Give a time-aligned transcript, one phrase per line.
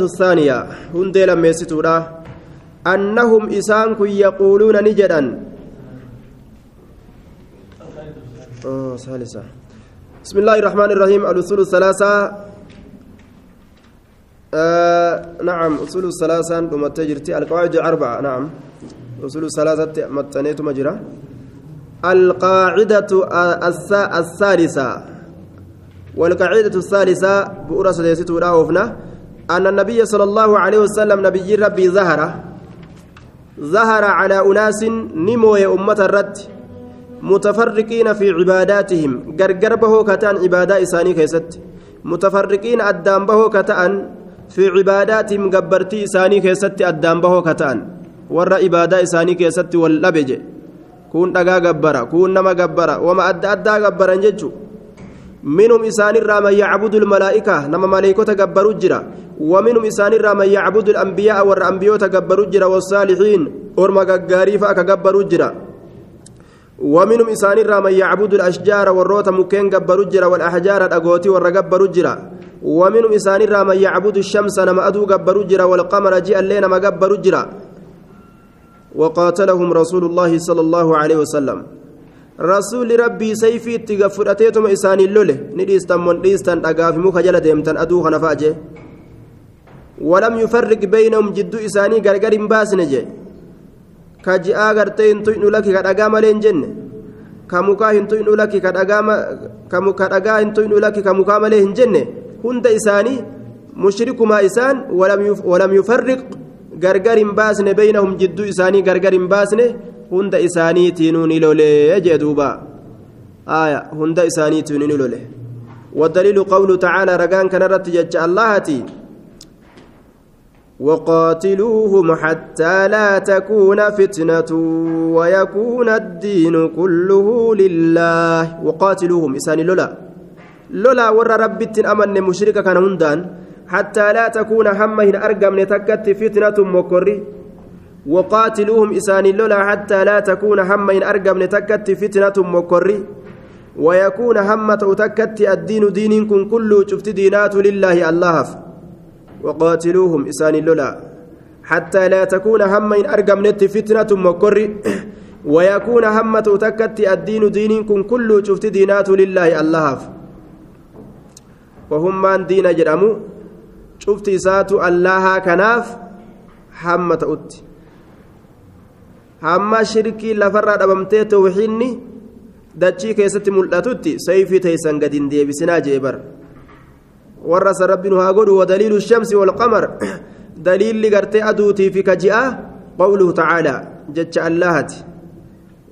[0.00, 1.96] الثانية هندي لما يستورا
[2.86, 5.20] أنهم إسانك يقولون نجدا.
[8.66, 8.94] آه
[10.24, 12.12] بسم الله الرحمن الرحيم الأصول الثلاثة.
[14.54, 15.12] آه
[15.42, 18.50] نعم أصول الثلاثة ثم تجرتي القواعد الأربعة نعم
[19.24, 21.00] أصول الثلاثة متنيت مجرى.
[22.04, 23.10] القاعدة
[24.20, 24.88] الثالثة.
[26.16, 27.34] والقاعدة الثالثة
[27.68, 29.05] بؤرة سيستورا وفنا.
[29.50, 32.20] أن النبي صلى الله عليه وسلم نبي ربي ظهر.
[33.60, 34.80] ظهر على أناس
[35.14, 36.36] نمو أمة الرد
[37.22, 39.12] متفرقين في عباداتهم.
[39.40, 41.50] غرغر به كتان عبادة إساني كيست.
[42.04, 43.92] متفرقين أدام به كتان
[44.54, 47.78] في عباداتهم غبرتي إساني كيست أدام به كتان.
[48.30, 50.30] ور عبادة إساني كيست واللبج.
[51.12, 54.50] كون دغا غبرا كون نما غبرا وما أدى أدى غبرا ججو
[55.46, 59.00] منهم إسان الرام يعبد الملائكة نما ملائكة غبروا جرا
[59.40, 63.40] ومنهم إسان الرام يعبد الأنبياء والأنبياء تغبروا جرا والصالحين
[63.78, 65.50] أرما غاري فأكغبروا جرا
[66.94, 72.14] ومنهم إسان الرام يعبد الأشجار والروت مكين غبروا جرا والأحجار الأغوتي والرغبروا جرا
[72.78, 77.42] ومنهم إسان الرام يعبد الشمس نما أدو غبروا جرا والقمر جاء الليل نما غبروا جرا
[79.00, 81.58] وقاتلهم رسول الله صلى الله عليه وسلم
[82.38, 87.76] rasuulli rabbii sayfii itti fudhateetuma isaanii lole ni dhiistan mon dhiistan dhagaafi muka jala deemtan
[87.76, 88.54] aduu kana fa'a jee.
[90.00, 93.06] Walam yufarriq beynahum jidduu isaanii gargar hin baasne jee.
[94.22, 96.68] Ka ji'aa gartee hin tuynu laki ka dhagaa malee hin jenne.
[97.46, 102.06] Ka mukaa hin tuynu laki ka dhagaa hin tuynu laki ka mukaa malee hin jenne.
[102.42, 103.24] Hunda isaanii
[103.74, 106.20] mushrikumaa isaan walam yufarriq
[106.78, 109.74] gargar hin baasne beynahum jidduu isaanii gargar hin baasne
[110.10, 112.48] hunda isaaniitiinuu ni lolee jee duuba.
[113.46, 115.20] Aya hunda isaaniitiinuu ni lole
[115.96, 118.78] والدليل قوله تعالى رجان كان رتجج اللهتي
[120.80, 124.50] وقاتلوهم حتى لا تكون فتنة
[125.16, 127.28] ويكون الدين كله
[127.62, 129.88] لله وقاتلوهم إساني لولا
[130.70, 133.18] لولا ور ربت أمن مشركة كان هندان
[133.68, 137.16] حتى لا تكون همه أرقم نتكت فتنة مكري
[138.08, 142.98] وقاتلوهم إسان لولا حتى لا تكون هم إن أرقم تكت فتنة مكري
[143.78, 148.46] ويكون همة تكت الدين دينكم كله شفت دينات لله الله.
[149.42, 150.90] وقاتلوهم إسان لولا
[151.64, 154.66] حتى لا تكون هم إن أرقم نت فتنة مكري
[155.54, 159.98] ويكون همة تكت الدين دينكم كله شفت دينات لله الله.
[161.90, 163.14] وهم من دين جرموا
[163.98, 165.86] شفت سات الله كناف
[166.82, 167.65] همة أتي
[169.42, 171.88] hamma shirkii lafarraa dhabamtee tawxiinni
[172.82, 176.14] dachii keessatti mul'atutti sayfii teeysan gadi hin deebisinaa jee bar
[177.50, 179.84] warra san rabbi nu haa godhu wadaliilu shamsi walqamar
[180.68, 182.42] daliilli gartee aduutii fi kaji'a
[182.98, 183.80] qawluhu tacaalaa
[184.16, 185.04] jecha allahati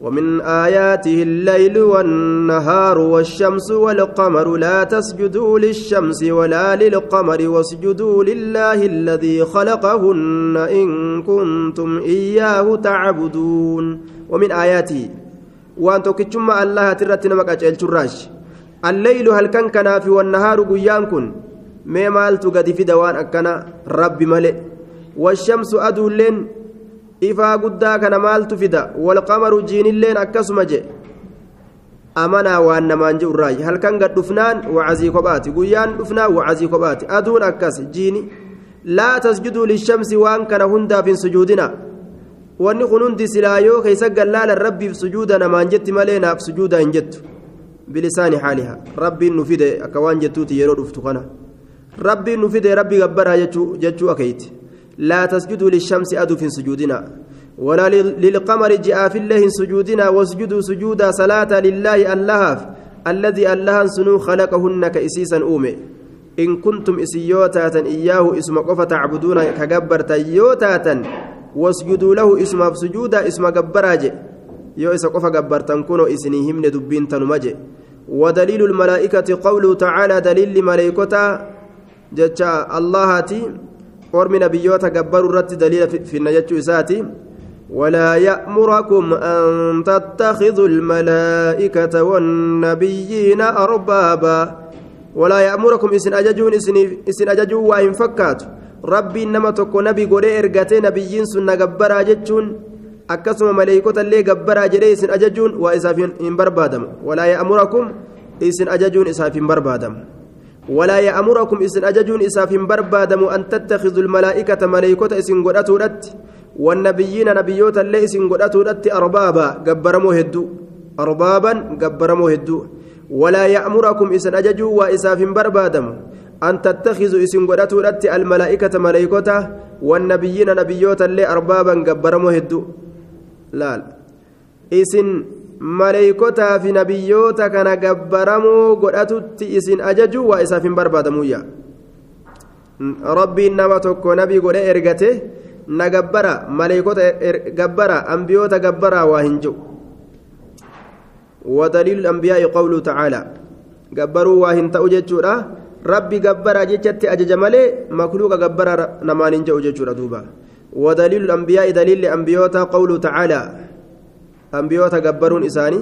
[0.04, 10.56] ومن آياته الليل والنهار والشمس والقمر لا تسجدوا للشمس ولا للقمر واسجدوا لله الذي خلقهن
[10.56, 10.88] إن
[11.22, 13.84] كنتم إياه تعبدون.
[14.28, 15.08] ومن آياته
[15.80, 18.28] وأن تكتشم الله ترتنا مكاجل شراش.
[18.84, 21.32] الليل هل كان كنافي والنهار قيان كن؟
[21.84, 24.54] ما مالت قد في دوان أكنا رب ملئ.
[25.16, 26.63] والشمس أدو لين
[27.32, 30.80] ifaa guddaa kana maaltu fida walqamaru jiinilleen akkasuma je
[32.22, 37.42] amanaa waan namaan je urraayi halkan gad dhufnaan wacazii kophaati guyyaan dhufnaan wacazii kophaati aduun
[37.50, 38.22] akkas jiini
[38.98, 41.66] laa tasjuduu lishamsi waan kana hundaaf hin sujuudina
[42.58, 46.92] wanni kun hundi silaa yoo keeysa gallaalan rabbiif sujuuda namaan jetti malee naaf sujuuda hin
[46.96, 47.22] jettu
[47.92, 51.24] bilisaani haaliha rabbiin nu fide akka waan jettuuti yeroo dhuftu kana
[52.08, 54.52] rabbiin nu fide rabbi gabbaraa jechuu akeeyti
[54.98, 56.98] لا تسجدوا للشمس أدو في سجودنا
[57.58, 57.88] ولا
[58.24, 62.74] للقمر جاء في الله سجودنا واسجدوا سجودا صلاة لله الله
[63.06, 65.76] الذي الله سنو خلقهن كإسيسا أومي.
[66.38, 71.02] إن كنتم إسيوتاتا إياه إسم قفة تعبدون كجبرت يوتاتا
[71.56, 74.12] واسجدوا له إسم سجودا إسم جبراج
[74.76, 77.56] يو إسا قفة جبرتا كونوا إسنيهم ندبين تنمجي.
[78.08, 81.48] ودليل الملائكة قوله تعالى دليل ملائكة
[82.12, 83.42] جتا اللهاتي
[84.20, 86.98] ormi nabiyyoota gabbaruu irratti daliila finna jechuu isaati
[87.74, 89.44] ولا يأمركم أن
[89.84, 94.38] تتخذوا الملائكة والنبيين أربابا
[95.16, 96.52] ولا يأمركم إسن أججون
[97.08, 98.40] إسن أججون وإن فكات.
[98.84, 102.44] ربي إنما تكو نبي قولي إرقاتي نبيين سنة قبرا جتشون
[103.10, 106.82] أكسم ملائكة اللي قبرا جري إسن أججون وإساف إن بربادم.
[107.04, 107.84] ولا يأمركم
[108.42, 109.94] إسن أججون إساف إن بربادم.
[110.68, 115.78] ولا يأمركم إسن أججون إساف بربادم أن تتخذوا الملائكة ملائكة إسن قدأتوا
[116.56, 120.42] والنبيين نبيوتا اللي إسن قدأتوا أربابا قبرموا هدو.
[121.00, 121.52] أربابا
[121.82, 122.58] قبرموا هدو.
[123.10, 125.86] ولا يأمركم إسن أججوا وإساف بربادم
[126.42, 129.28] أن تتخذوا إسن قدأتوا الملائكة ملائكة
[129.82, 132.60] والنبيين نبيوتا اللي أربابا قبرموا هدو.
[133.52, 133.72] لا.
[134.72, 135.24] إسن
[135.60, 141.40] maleeykotaa fi nabiyyoota kana gabbaramoo godhatutti isin ajaju waa isaaf hin barbaadamuyya
[143.20, 145.10] rabbiin nama tokko nabii godhe ergate
[145.68, 147.12] na gabbara maleeykota
[147.60, 149.74] gabbara ambiyoota gabbara waa hin jiru
[151.44, 153.20] ودليل الأنبياء قوله تعالى
[153.92, 155.34] hin ta'u jechuudha
[155.84, 160.24] rabbi gabbara jechatti ajaja malee makluuqa gabbara namaan hin jedhu jechuudha duuba
[160.74, 163.40] ودليل الأنبياء دليل الأنبياء قوله تعالى
[164.54, 165.80] أنبيوتا قبرون إساني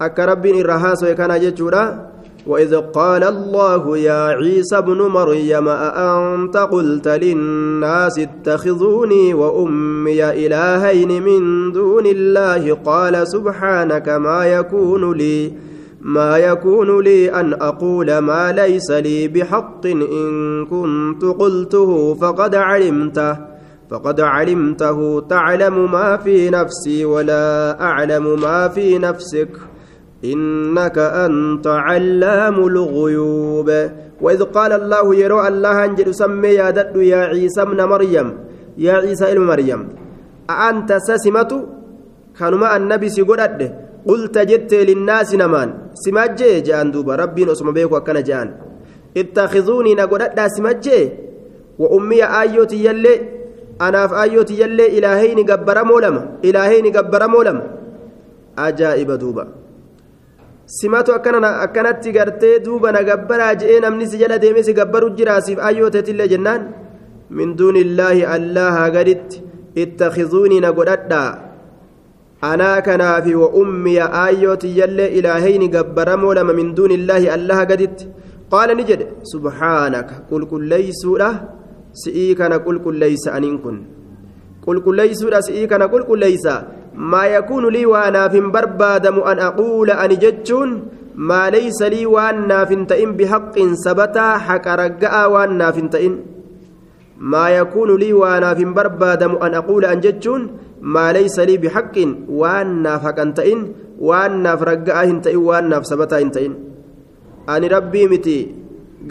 [0.00, 2.14] أكا ربين الرهاس ويكان جتشورا
[2.46, 12.06] وإذ قال الله يا عيسى ابن مريم أأنت قلت للناس اتخذوني وأمي إلهين من دون
[12.06, 15.52] الله قال سبحانك ما يكون لي
[16.00, 23.53] ما يكون لي أن أقول ما ليس لي بحق إن كنت قلته فقد علمته
[23.90, 29.48] فقد علمته تعلم ما في نفسي ولا أعلم ما في نفسك.
[30.24, 33.68] إنك أنت علام الغيوب.
[34.20, 38.28] وإذ قال الله يرى الله أنجل سمي يا دد يا عيسى ابن مريم.
[38.78, 39.80] يا عيسى ابن مريم.
[40.50, 41.52] أنت سسمت
[42.38, 43.40] كانوا النبي سيقول
[44.08, 45.68] قلت جدت للناس نمان.
[45.94, 47.16] سمجي جان دوبا.
[47.16, 48.48] ربي نسمى بيك وكان جان
[49.16, 50.22] اتخذوني نقول
[50.56, 51.00] سمجي
[51.78, 53.33] وأمي آيوتي يلي
[53.78, 57.62] anaaf ayyooti jallee ilaahayni gabbaramoo lama ilaahayni gabbaramoo lama.
[58.56, 59.46] Ajaa'iba duuba.
[60.66, 66.28] Simatu akkanatti gartee duuba na gabbaraa je'ee namni si jala deemee si gabbaru jiraasiif ayyooteetillee
[66.28, 66.62] jennaan?
[67.30, 69.42] Min duunillaahi allaha gaditti
[69.74, 71.30] ittakizuunii na godhadhaa.
[72.50, 78.08] Anaa kanaafi wa ummiya aayyooti jallee ilaahayni gabbaramoo lama min duunillaahi allaha gaditti.
[78.52, 81.28] Qaala ni jedhe subhaanaka qulqulleeysuudha
[82.02, 83.76] si'ii kana qulqulleeysa aniin kun
[84.66, 86.54] qulqulleeysuudha si'ii kana qulqulleeysa
[87.12, 90.76] maa yakuunu lii waa naaf hin barbaadamu an aquula ani jechuun
[91.30, 96.14] maa laysa lii waan naaf hin ta'in bihaqqin sabataa haqa ragga'aa waan naaf hin ta'in
[97.34, 100.48] maa yakuunu lii waa hin barbaadamu an aquula an jechuun
[100.96, 103.60] maa laysa lii bihaqqin waan naaf haqan ta'in
[104.08, 106.54] waan naaf ragga'aa hin ta'in waan naaf sabataa hin ta'in
[107.54, 108.38] ani rabbii miti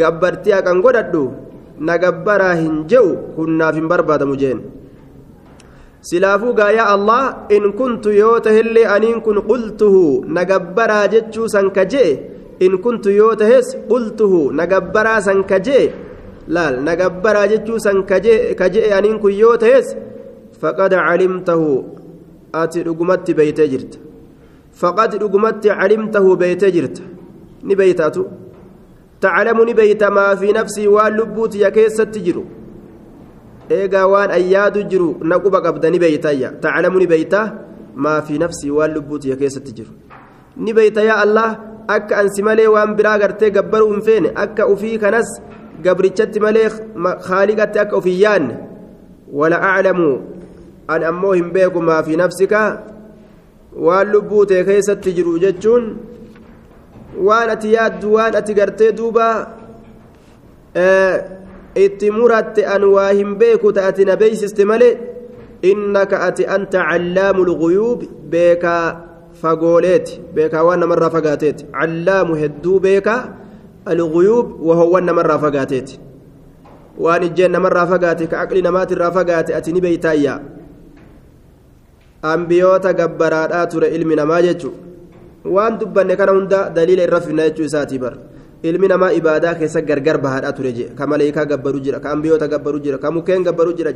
[0.01, 1.23] gabbartii haqan godhadhu
[1.89, 4.59] nagabbaraa hin je'u hunnaaf hin barbaadamu jeen
[6.09, 7.23] silaafuu gaayaa allah
[7.57, 10.03] in kuntu yoo tahillee aniin kun qultuhu
[10.37, 12.11] nagabbaraa jechuu san ka je'e
[12.65, 15.85] in kuntu yoo tahes qultuhu nagabbaraa san ka je'e
[16.57, 18.19] laal nagabbaraa jechuu san ka
[18.75, 19.95] je'e aniin kun yoo tahes
[20.61, 21.69] faqad calimtahu
[22.61, 23.97] ati dhugumatti beeytee jirta
[24.81, 27.01] faqad dhugumatti calimtahu beeytee jirta
[27.63, 28.21] ni beeytaatu
[29.23, 32.45] تعلم نبيت ما في نفسي واللبوت يا كيست جرو
[33.69, 37.41] eegaa waan ayyaadu jiru naquba qabda ni beeytayya taclamu ni beeyta
[38.05, 39.91] maa fi nafsii waan lubbuutiya keessatti jiru
[40.57, 41.49] ni beeyta yaa allah
[41.95, 45.29] akka ansi malee waan biraa gartee gabbaruu hin feene akka ufii kanas
[45.85, 46.69] gabrichatti malee
[47.29, 48.55] haaliqatti akka ufii yaanne
[49.39, 50.09] wala aclamu
[50.95, 52.63] an ammoo hin beeku maa fi nafsika
[53.87, 55.87] waan lubbuutee keessatti jiru jechuun
[57.17, 59.27] waan ati yaaddu waan ati gartee duuba
[61.75, 64.97] itti muratte an waa hin beeku ta ati na beeysiste malee
[65.61, 68.85] innaka ati anta callaamu lguyuub beekaa
[69.41, 71.65] fagooleeti beekaa waan namarraa fagaateeti.
[71.71, 73.21] Callaamu hedduu beekaa
[73.85, 75.99] alguyuub wahowwan namarraa fagaateeti.
[76.99, 80.39] Waan ijjeen namarraa fagaate ka aqli namaatirraa fagaate ati ni beeytaayya
[82.21, 84.77] ambiyoota gabbaraadhaa ture ilmi namaa jechuudha
[85.45, 88.13] waan dubbanne kana hunda daliila irra finna jechuu isaatii bar
[88.63, 92.79] ilmi namaa ibaadaa keessa gargar bahaadhaa ture je ka maleekaa gabbaru jira ka ambiyoota gabbaru
[92.79, 93.93] jira ka mukkeen gabbaru jira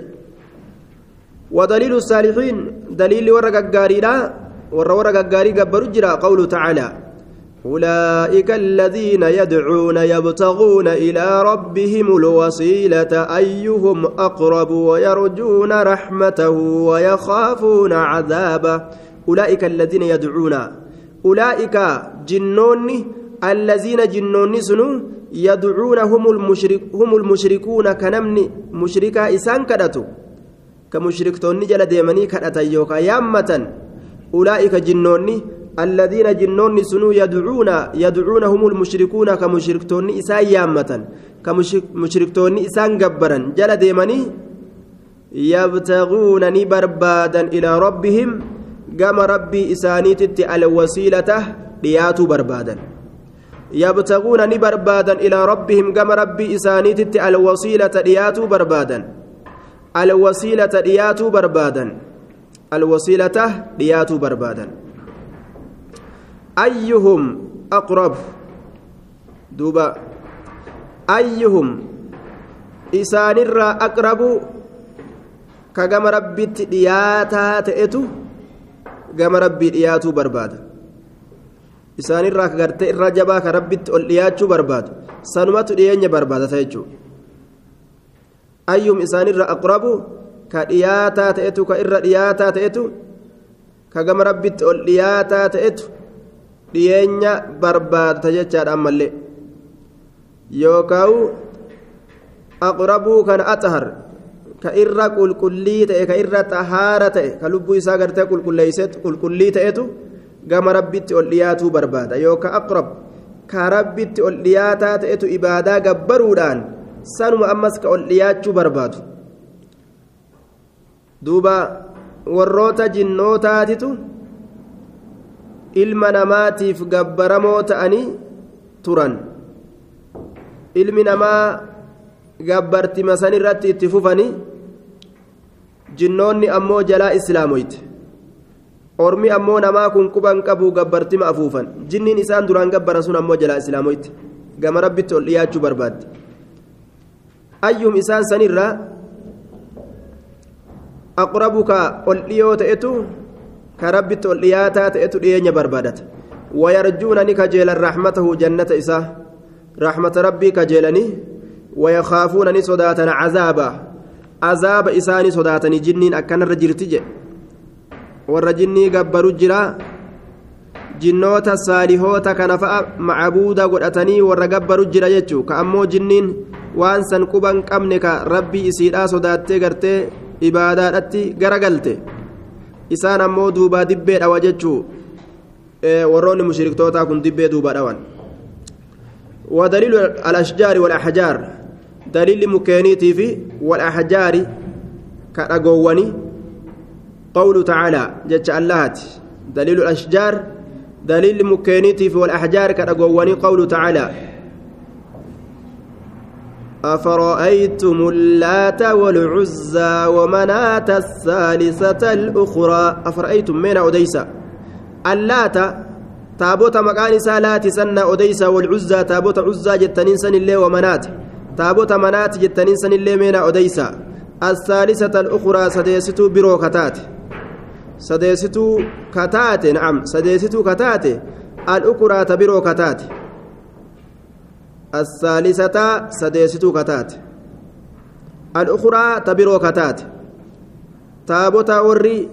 [1.52, 2.58] ودليل الصالحين
[3.02, 4.14] دليل ورق الجارينا
[4.72, 6.88] ور ورق الجاري جبر جرا قوله تعالى
[7.66, 16.50] أولئك الذين يدعون يبتغون إلى ربهم الوسيلة أيهم أقرب ويرجون رحمته
[16.90, 18.82] ويخافون عذابه
[19.28, 20.54] أولئك الذين يدعون
[21.28, 21.76] أولئك
[22.30, 22.88] جنون
[23.52, 24.88] الذين جنون سنو
[25.48, 28.44] يدعون هم المشرك هم المشركون كنمني
[28.82, 30.04] مشركا إسان كدتو.
[30.92, 33.52] كمشركتون جل ديمني كدتا يوكا يامة
[34.34, 35.28] أولئك جنون
[35.86, 37.70] الذين جنون سنو يدعون
[38.04, 40.92] يدعونهم المشركون كمشركتون إسان يامة
[41.46, 44.20] كمشركتون إسان جبرا جل ديمني
[45.52, 48.30] يبتغون نبربادا إلى ربهم
[48.96, 52.76] قام ربي إسانيتت الوسيلة لياتوا بربادا.
[53.72, 59.00] يبتغون نبربادا إلى ربهم قام ربي إسانيتت الوسيلة لياتوا بربادا.
[59.98, 61.86] الوسيلة لياتوا بربادا.
[62.74, 63.38] الوسيلة
[63.80, 64.66] لياتوا بربادا.
[66.60, 67.22] أيهم
[67.74, 68.16] أقرب؟
[69.52, 69.96] دوبا.
[71.10, 71.68] أيهم
[72.96, 74.42] إسان الرا أقرب؟
[75.76, 76.46] كجم ربي
[79.18, 80.52] دياتا تأتو جم ربي دياتو برباد
[82.00, 83.78] إسان الرا كجرت الرجبا كربي
[84.10, 84.86] دياتو برباد
[85.34, 86.82] سنمت ديانيا برباد تأتو
[88.70, 89.84] أيهم إسان الرا أقرب
[90.52, 92.84] كدياتا تأتو كإر دياتا تأتو
[93.94, 94.50] كجم ربي
[94.86, 95.86] دياتا تأتو
[96.74, 99.14] dhiyeenya barbaadata jechaadha ammallee.
[100.52, 101.36] Yookaan
[102.62, 104.07] aqrabuu kan axahar
[104.64, 109.84] ka irra qulqullii ta'e ka irra xahaara ta'e ka lubbuu isaa gartee qulqullii ta'etu
[110.52, 112.88] gama rabbitti ol dhiyaatuu barbaada yookaan aqrab
[113.52, 116.60] ka rabbitti ol dhiyaataa ta'etu ibaadaa gabbaruudhaan
[117.18, 118.98] sanuma ammas ka ol dhiyaachuu barbaadu
[121.26, 121.56] duuba
[122.38, 123.90] warroota jinnootaatitu.
[125.84, 128.06] ilma namaatiif gabbaramoo ta'anii
[128.86, 129.14] turan
[130.82, 131.60] ilmi namaa
[132.40, 134.34] gabbartima san irratti itti fufanii
[135.98, 137.78] jinnoonni ammoo jalaa islaamoyte
[138.98, 143.58] ormi ammoo namaa kun quban qabu gabbartima afuufan jinniin isaan duraan gabbaran sun ammoo jalaa
[143.64, 144.12] islaamoyte
[144.60, 146.06] gama rabbitti ol dhiyaachuu barbaadde
[147.70, 148.72] ayyum isaan sanirraa
[151.26, 152.92] aqrabuka ol dhiyoo ta'etu
[153.82, 155.98] كربت الإياتا تأتو دينيا بربادت
[156.62, 159.04] ويرجونني كجيلا رحمته جنة إساه
[159.86, 160.50] رحمة ربي
[161.78, 163.70] كجيلني ويخافونني صداتا عذابا
[164.44, 167.00] عذاب إساني صداتني جنين أكن الرجرتج
[168.28, 169.78] والرجني قبروا جرا
[170.98, 176.34] jinnoota saalihoota kana fa'a macabuuda godhatanii warra gabbaru jira jechuu ka ammoo jinniin
[176.76, 180.10] waan san quban qabne ka rabbii isiidhaa sodaattee gartee
[180.42, 182.00] ibaadaadhatti garagalte
[182.90, 184.86] isaan ammoo duubaa dibbee dhawa jechuu
[186.14, 187.98] warroonni mushriktootaa kun dibbee duubaa dhawan
[189.52, 189.96] ودليل
[190.30, 191.36] الأشجار والأحجار
[192.14, 194.46] دليل مكينيتي في والأحجار
[195.36, 196.14] كأقواني
[197.34, 199.00] قوله تعالى جت اللهت.
[199.56, 200.44] دليل الأشجار
[201.06, 204.12] دليل مكينيتي في والأحجار كأقواني قوله تعالى
[206.86, 214.28] أفرأيتم اللات والعزى ومناة الثالثة الأخرى؟ أفرأيتم من أديسا
[215.08, 215.58] اللات
[216.40, 221.06] تابوت مكان سالات سنة أديسا والعزى تابوت عزى جتنين سن الله ومنات
[221.98, 223.88] منات جتنين سن الله من أديسا
[224.44, 226.98] الثالثة الأخرى سديستو بروكتات
[227.98, 228.82] سديستو
[229.16, 231.06] كتات نعم سديستو كتات
[231.70, 233.02] الأخرى تبرو كتات
[234.96, 237.14] الثالثة سديستو كتات
[238.58, 240.02] الأخرى تبرو كتات
[241.28, 242.30] تابوتا وري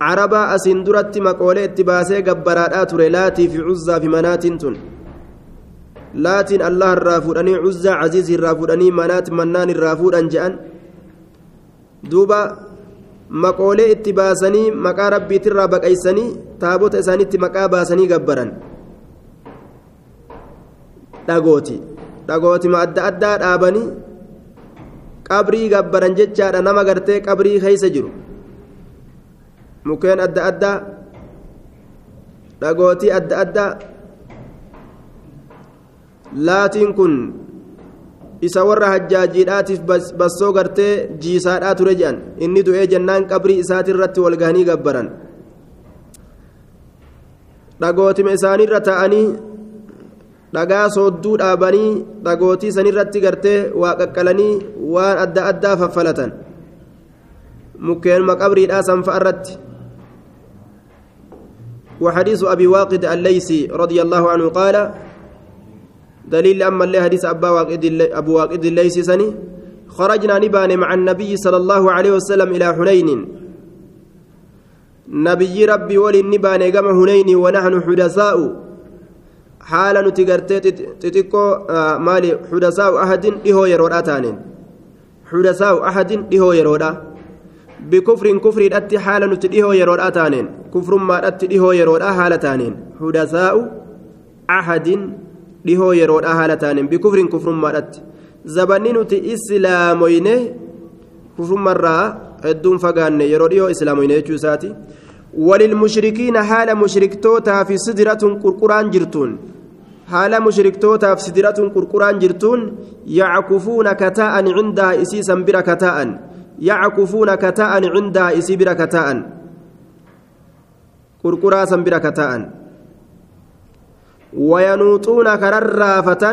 [0.00, 4.76] عربا أسين درت مقولة اتباسي قبرات تري لاتي في عزة في منات تن
[6.14, 10.58] laatiin allah irraa fuudhanii cuzzaa caziiz irraa fuudhanii manaat mannaan irraa fuudhan je'an.
[12.10, 12.40] Duuba
[13.28, 16.28] maqoolee itti baasanii maqaa rabbiit rabbiitirraa baqeeysanii
[16.58, 18.50] taabota isaaniitti maqaa baasanii gabbaran.
[21.26, 21.76] Dhagooti.
[22.26, 23.88] Dhagootima adda addaa dhaabanii
[25.28, 26.62] qabrii gabbaran jechaadha.
[26.62, 28.10] Nama gartee qabrii keeysa jiru.
[29.84, 30.76] Mukeen adda addaa
[32.60, 33.70] dhagootii adda addaa
[36.36, 37.14] laatiin kun
[38.40, 39.80] isa warra hajjaajiidhaatiif
[40.20, 45.08] bassoo gartee jiisaadhaa ture jedhan inni du'ee jennaan qabrii isaatirratti wal gahanii gabbaran
[47.80, 49.26] dhagootima isaaniirra ta'anii
[50.54, 51.90] dhagaa soodduu dhaabanii
[52.24, 54.54] dhagootii sanirratti gartee waa qaqqalanii
[54.94, 56.32] waan adda addaa faffalatan
[57.88, 59.58] mukkeenuma qabriidhaa sanfa irratti
[62.02, 64.76] وحديث أبي واقد الليثي رضي الله عنه قال
[66.32, 67.82] دليل أما اللي حديث أبا واقد
[68.20, 69.28] أبو واقد الليثي سني
[69.96, 73.08] خرجنا نبان مع النبي صلى الله عليه وسلم إلى حنين
[75.28, 78.38] نبي ربي ولي نبان قام حنين ونحن حدثاء
[80.04, 80.60] nuti gartee
[81.02, 81.48] xixiqqoo
[82.06, 84.36] maali xudasaa'u ahadin dhihoo yeroodha taaneen
[85.30, 86.90] xudasaa'u ahadin dhihoo yeroodha
[87.90, 93.60] bikufrin kufriidhatti haala nuti dhihoo yeroodha taaneen kufrummaadhatti dhihoo yeroodha haala taaneen hudasaa'u
[94.58, 95.00] ahadin
[95.66, 98.02] dhihoo yeroodha haala taaneen bikufrin kufrummaadhatti
[98.56, 100.34] zabanni nuti islaamoyne
[101.36, 102.04] kufrummarraa
[102.46, 104.70] hedduun fagaanne yeroo dhihoo islaamoyne jechuu isaati
[105.32, 109.38] حال مشركتوتا في سدرة قرقران جرتون
[110.08, 112.76] حال مشركتوتا في سدرة قرقران جرتون
[113.06, 115.96] يعكفون كتاء عندها إسيسا بر كتاء
[116.58, 119.08] يعكفون كتاء عندها إسي بر كتاء
[121.24, 122.61] قرقراسا بر كتاء
[124.36, 126.24] وينوطون كررافة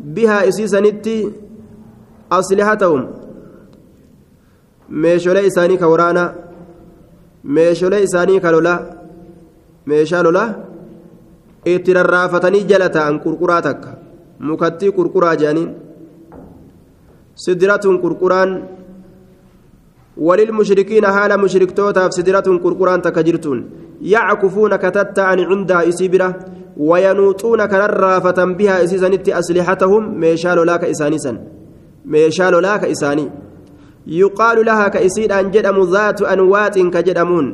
[0.00, 1.32] بها إسيسا نتي
[2.32, 3.02] أصلحتهم
[5.02, 6.34] meeshoolee isaanii ka waraanaa
[7.56, 8.80] meeshoolee isaanii ka lolaa
[9.90, 10.48] meeshaa lolaa
[11.74, 13.96] itti rarraafatanii jala ta'an qurquraa takka
[14.48, 15.70] mukattii qurquraa jedhaniin
[17.44, 18.52] sidiratun qurquraan
[20.16, 23.58] وللمشركين حال مشركتوتا في سدرة قرقران تكجرتون
[24.02, 26.28] يعكفون كتتعن عندها إسيبرة
[26.76, 31.38] وينوطون كررافة بها إسيسانيت أسلحتهم ميشال لاك إسانيسا
[32.04, 33.30] ميشال لاك إساني.
[34.06, 37.46] يقال لها كإسيد أن جدم ذات أنوات كجدمون.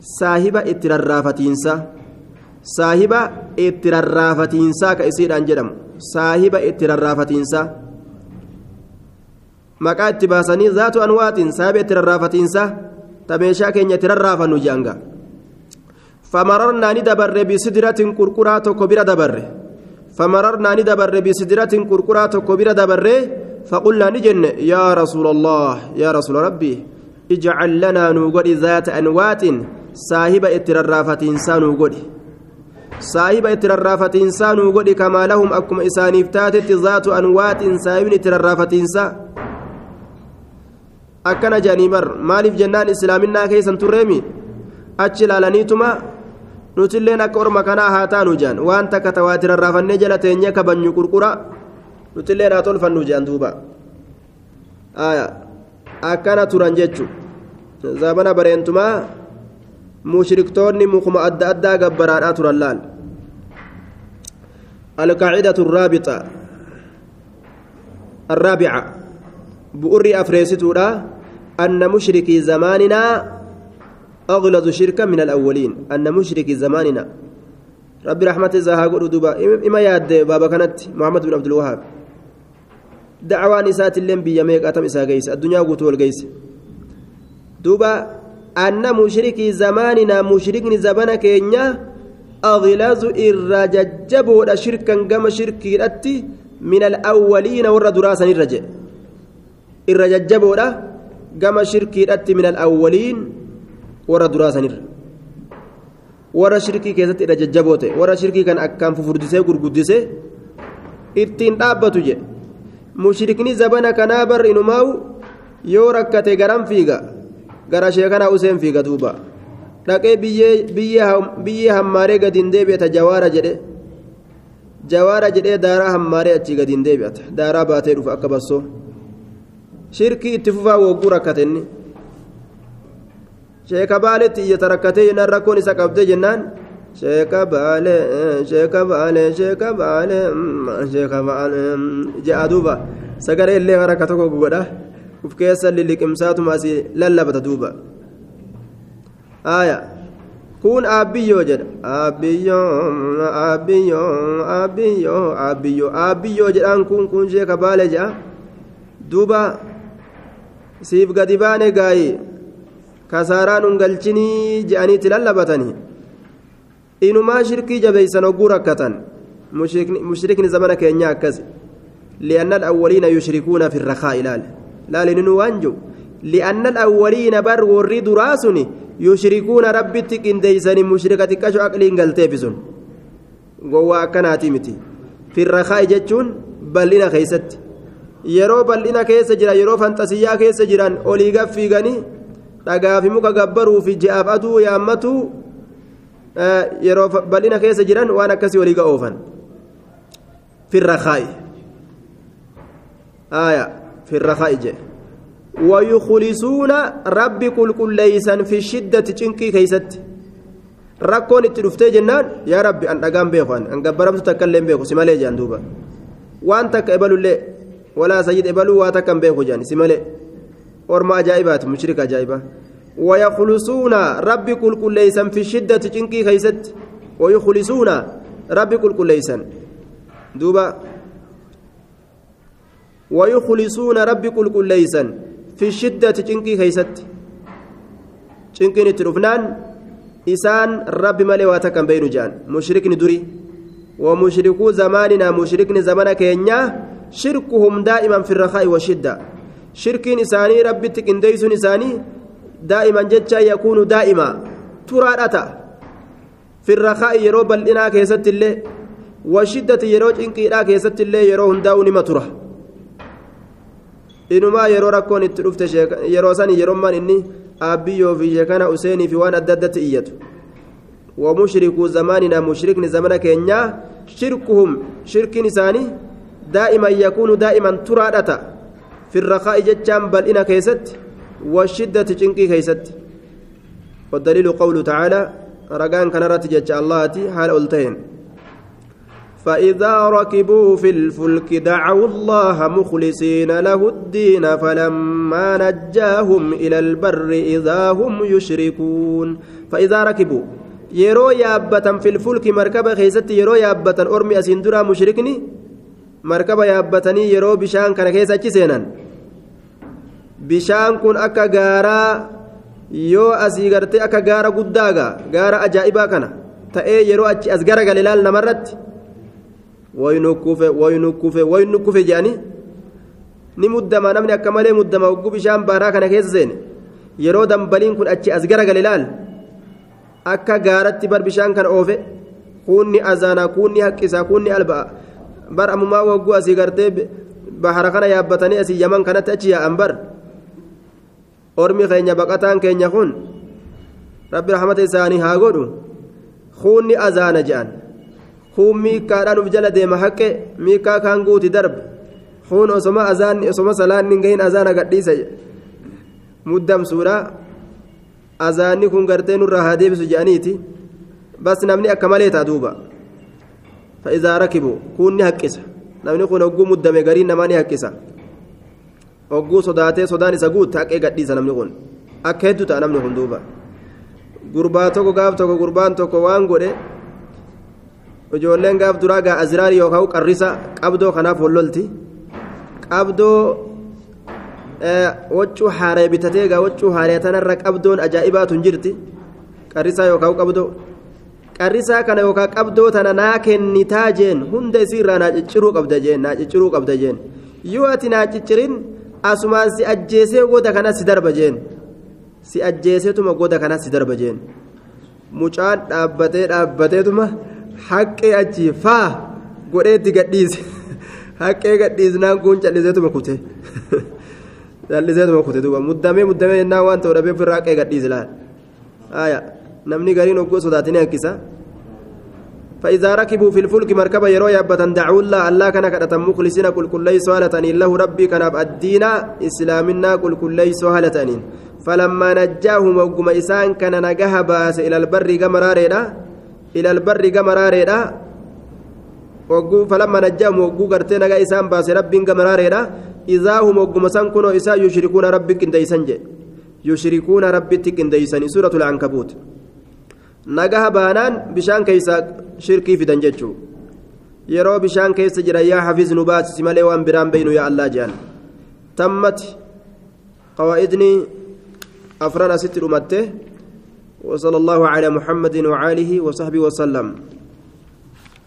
[0.00, 1.74] صاحبة اتررافتينسا
[2.62, 3.20] صاحبة
[3.58, 5.70] اتررافتينسا كإسيد أن جدم.
[5.98, 7.62] صاحبة اتررافتينسا
[9.80, 12.62] maqaa itti baasanii zaatu anwaatiin saabee itti rarraafatiinsa
[13.26, 14.96] tameeshaa keenya itti rarraafannu jaanga
[18.18, 19.44] qurquraa tokko bira dabarre
[20.16, 23.16] famararnaa ni dabarre bisidiratin qurquraa tokko bira dabarre
[23.70, 26.74] فقلنا نجن يا رسول الله يا رسول ربي
[27.34, 29.42] اجعل لنا نوغدي ذات أنوات
[30.10, 32.02] صاحب اتررافة إنسان نوغدي
[33.00, 39.12] صاحب اتررافة إنسان نوغدي كما لهم أكم إسانيف تاتت ذات أنوات صاحب اتررافة إنسان
[41.28, 44.18] akkana jedhanii bar maaliif jennaan islaaminaa keessan turreemi
[45.04, 45.88] achi ilaalaniituma
[46.78, 51.30] nutilleen akka orma kanaa haa taanu jedhan waan takka tawaati rarraafannee jala teenyee kabanyu qurqura
[52.14, 53.50] nutilleen haa tolfannu jedhan duuba
[56.12, 57.06] akkana turan jechu
[58.02, 58.94] zabana bareentumaa
[60.12, 62.78] mushriktoonni mukuma adda addaa gabbaraadhaa turan laal
[65.02, 66.16] alqaacidatu الرابطة
[68.30, 68.82] الرابعة
[69.74, 70.88] بؤري أفريستودا
[71.60, 73.02] أن مشركي زماننا
[74.30, 77.08] أغلظ شركا من الأولين أن مشركي زماننا.
[78.06, 79.30] ربي رحمة زاها قول دوبا
[79.66, 81.78] إما ياد بابا كانت محمد بن عبد الوهاب.
[83.22, 86.26] دعوان إسات اللين بياميك أتم إسا قيس الدنيا قوتو القيس
[87.64, 87.92] دوبا
[88.58, 91.64] أن مشركي زماننا مشركني زبنا كينيا
[92.44, 96.24] أغلظ إرججبو شركا قم شركي
[96.60, 98.64] من الأولين ور دراسا الرجل
[99.88, 100.66] irra jajjaboodha
[101.42, 103.18] gama shirkiidhatti min alawwaliin
[104.08, 104.80] warra duraa sanirra
[106.40, 110.00] warra shirkii keessatti irra jajjaboo warra shirkii kan akkaan fufurdisee gurguddisee
[111.14, 112.22] ittiin dhaabbatu jedhe.
[112.94, 114.90] Mushrikni zabana kanaa bar inumaawu
[115.64, 116.96] yoo rakkate garan fiiga.
[117.70, 119.14] Gara sheekanaa useen fiiga duuba.
[119.86, 123.52] Dhaqee biyyee hammaaree gadiin deebi'ata jawaara jedhe.
[124.90, 127.22] Jawaara jedhee daaraa hammaaree achii gadiin deebi'ata.
[127.38, 128.62] Daaraa baatee dhufa akka bassoo
[129.90, 131.60] shirkii itti fufaa wogguu rakkatenni
[133.68, 136.40] sheeka baaletti iyyata rakkatee jennaan rakkoon isa qabdee jennaan
[137.00, 137.94] sheeka baale
[138.50, 140.18] sheeka baale sheeka baale
[140.92, 141.60] sheeka baale
[142.26, 142.74] je'a duuba
[143.26, 144.62] sagalee illee haraka tokko godha
[145.26, 147.70] uf keessa lilliqimsaatuma asii lallabata duuba
[149.56, 149.78] aaya
[150.62, 152.62] kun aabbiyyoo jedha aabbiyyoo
[153.42, 154.06] aabbiyyoo
[154.56, 158.08] aabbiyyoo aabbiyyoo aabbiyyoo jedhaan kun kun sheeka baale jedha
[159.10, 159.42] duuba
[160.88, 162.08] siif gadi baane gaayi
[163.12, 165.74] kasaaraan ungalchinii je'aniitti lallabatanii
[167.08, 168.94] inumaa shirkii jabeeysan hogguu rakkatan
[170.10, 171.36] mushrikni zamana keenya akkas
[172.20, 174.48] li'anna alawwaliina yushrikuuna fi irrakaa ilaale
[174.96, 175.76] laali ninu waan jiru
[176.32, 178.66] li'anna alawwaliina bar warri duraa suni
[179.06, 182.58] yushrikuuna rabbitti qindeeysanii mushrika xiqqasho aqliin galteefi sun
[183.72, 184.74] gowwaa akkanaati miti
[185.34, 185.46] fi
[185.94, 186.28] jechuun
[186.74, 187.58] bal'ina keeysatti
[188.36, 191.98] yeroo bal'ina keessa jiran yeroo fanxasiyyaa keessa jiran olii gaffiiganii
[192.68, 195.12] dhagaa fi muka gabbaruu fi ji'aaf aduu yaammatu
[196.88, 199.14] yeroo bal'ina keessa jiran waan akkasii olii ga'oofan
[200.72, 201.26] firrakaa'i
[203.44, 203.64] aya
[204.10, 204.76] firrakaa'i jee
[207.50, 209.90] كل كل ليسا في الشدة تشنكي كيست
[210.98, 214.94] rakkoon itti dhuftee jennaan yaa rabbi an dhagaan beeku an gabbaramtu takka illee beeku si
[214.98, 215.58] malee jaan duuba
[216.42, 217.38] waan takka ebalullee
[217.94, 220.02] walaa sayyid ebaluu waa takka hin beeku jaan si malee
[220.88, 222.40] orma ajaa'ibaati mushrika ajaa'iba.
[222.98, 226.74] ويخلصون ربي كل كل ليسا في الشدة تنكي خيست
[227.20, 227.88] ويخلصون
[228.50, 229.36] ربي كل كل ليسا
[230.34, 230.66] دوبا
[233.10, 235.02] ويخلصون ربي كل كل ليسا
[235.56, 236.94] في الشدة تنكي خيست
[238.58, 239.40] تنكي نترفنان
[240.28, 243.18] إسان ربي مالي واتكم بين جان مشرك ندري
[243.98, 246.60] ومشركو زماننا مشرك زمانك كينيا
[247.10, 249.37] شركهم دائما في الرخاء والشدة
[249.74, 251.90] شركين إساني ربي تكنديسون إساني
[252.62, 254.28] دائما جتشا يكون دائما
[254.88, 255.44] ترادتا
[256.64, 258.62] في الرخاء يرو بلنا كيست الله
[259.24, 262.26] والشدة يرو إنكيرا كيست الله يرو هنداو نما تره
[264.30, 265.64] inumaa yeroo rakkoon itti dhufte
[266.14, 267.14] yeroo san yeromman inni
[267.68, 270.12] aabiyyoo fi sheekana useenii fi waan adda addatti iyyatu.
[271.18, 273.60] ومشركو زماننا مشركن زمن كينيا
[274.06, 275.82] شركهم شرك نساني
[276.52, 278.57] دائما يكون دائما ترادتا
[279.10, 280.96] في الرخاء جتشام بل إنا كيست
[281.46, 282.84] والشدة تشنكي كيست.
[284.12, 285.20] والدليل قوله تعالى
[285.72, 287.94] رقان كان رتجج الله حال ألتين
[289.44, 298.24] فإذا ركبوا في الفلك دعوا الله مخلصين له الدين فلما نجاهم إلى البر إذا هم
[298.24, 299.28] يشركون.
[299.72, 300.42] فإذا ركبوا
[300.92, 305.34] yeroo yaabbatan filfulki markaba keessatti yeroo yaabbatan ormi asiin duraa mushrikni
[306.22, 308.86] markaba yaabbatanii yeroo bishaan kana keessa achi seenan
[310.48, 312.10] bishaan kun akka gaaraa
[313.14, 316.28] yoo asii gartee akka gaara guddaaga gaara ajaa'ibaa kana
[316.74, 318.76] ta'ee yeroo achi as garagale laal namarratti
[320.02, 322.36] waynu kufe waynu kufe waynu kufe jedhanii
[323.60, 326.54] ni muddama namni akka malee muddama hogguu bishaan baaraa kana keessa seene
[327.24, 329.04] yeroo dambaliin kun achi as garagale laal
[330.24, 331.96] akka gaaratti bar bishaan kana oofe
[332.66, 334.84] kuunni azaanaa kuunni haqqisaa kuunni alba'a
[335.56, 336.90] bar ammumaa hogguu asii gartee
[337.64, 339.92] bahara kana yaabbatanii asii yaman kanatti achi yaa'an bar
[344.54, 345.64] rahmata isaanii haa godhu
[346.62, 347.68] kuunni azaana jedhan
[348.54, 351.80] kuun miikkaadhaan uf jala deema haqqe miikkaa kaan guuti darbe
[352.48, 355.12] kuun osoma azaanni osoma salaanni hin gahin azaana gadhiisa
[356.50, 357.16] muddamsuudha
[358.48, 360.52] azaanni kun gartee nurraa haa deebisu jedhaniiti
[361.44, 362.70] bas namni akka malee taa duuba
[364.04, 365.60] fa'iizaa rakibu kuun ni haqqisa
[366.04, 367.92] namni kun hogguu muddame gariin namaa ni haqqisa
[369.30, 371.70] hogguu sodaatee sodaan isa guutte haqee gadhiisa namni kun
[372.30, 373.38] akka hedduu ta'a namni kun duuba
[374.54, 376.70] gurbaa tokko gaaf tokko gurbaan tokko waan godhe
[378.36, 380.48] ijoolleen gaaf duraa gaa aziraari yookaan qarrisa
[380.80, 381.82] qabdoo kanaaf hollolti
[382.88, 383.40] qabdoo
[385.38, 388.90] waccuu haaree bitatee gaa waccuu haaree tanarra qabdoon ajaa'ibaatu hin jirti
[389.74, 390.68] qarrisaa yookaan qabdoo
[391.58, 396.34] qarrisaa kana yookaan qabdoo tana naa kennitaa jeen hunda isiirraa naa cicciruu qabda jeen naa
[396.40, 397.16] cicciruu qabda jeen
[397.74, 398.74] yoo ati naa ciccirin
[399.22, 401.54] asumaan si ajjeesee goda kana si darba jeen
[402.42, 404.36] si ajjeeseetuma goda kana si darba jeen
[405.32, 407.24] mucaan dhaabbatee dhaabbateetuma
[407.88, 409.08] haqqee achi faa
[409.72, 410.60] godheetti gadhiise
[411.42, 413.34] haqqee gadhiisnaan kun calliseetuma kute
[414.88, 418.28] calliseetuma kute duuba muddamee muddamee jennaan waan ta'u dhabee ofirraa haqqee gadhiise laal
[419.90, 421.30] namni gariin hogguu sodaatanii hakkisa
[422.82, 427.06] فإذا ركبوا في الفلك مركبة يرو يابة دعوا الله الله كان كدة مخلصين كل كل
[427.26, 429.04] سهلتنين له ربي كان الدين
[429.48, 431.40] إسلامنا كل كل سهلتنين
[431.86, 436.00] فلما نجاهم وقم إسان كان نجاه باس إلى البر جمراريدا
[436.76, 437.98] إلى البر جمراريدا.
[439.48, 442.80] وقو فلما نجاهم وقو قرتين نجا إسان باس ربي جمراريدا
[443.28, 446.02] إذا هم وقم سان كنوا إسا يشركون ربك إنديسان
[446.84, 449.30] يشركون ربك إنديسان سورة العنكبوت.
[451.56, 452.14] Bishaan keeysa
[452.66, 453.54] shirkii fidan jechuu
[454.54, 458.14] yeroo bishaan keessa jira yaa hafiz nu baasisi malee waan biraan beynu yaa allaa jedhan
[459.00, 459.48] tammati
[460.58, 461.10] qawaa'idni
[462.26, 463.20] afran asitti dhumatte
[464.24, 467.06] وصلى الله على محمد وعاله وصحبه وسلم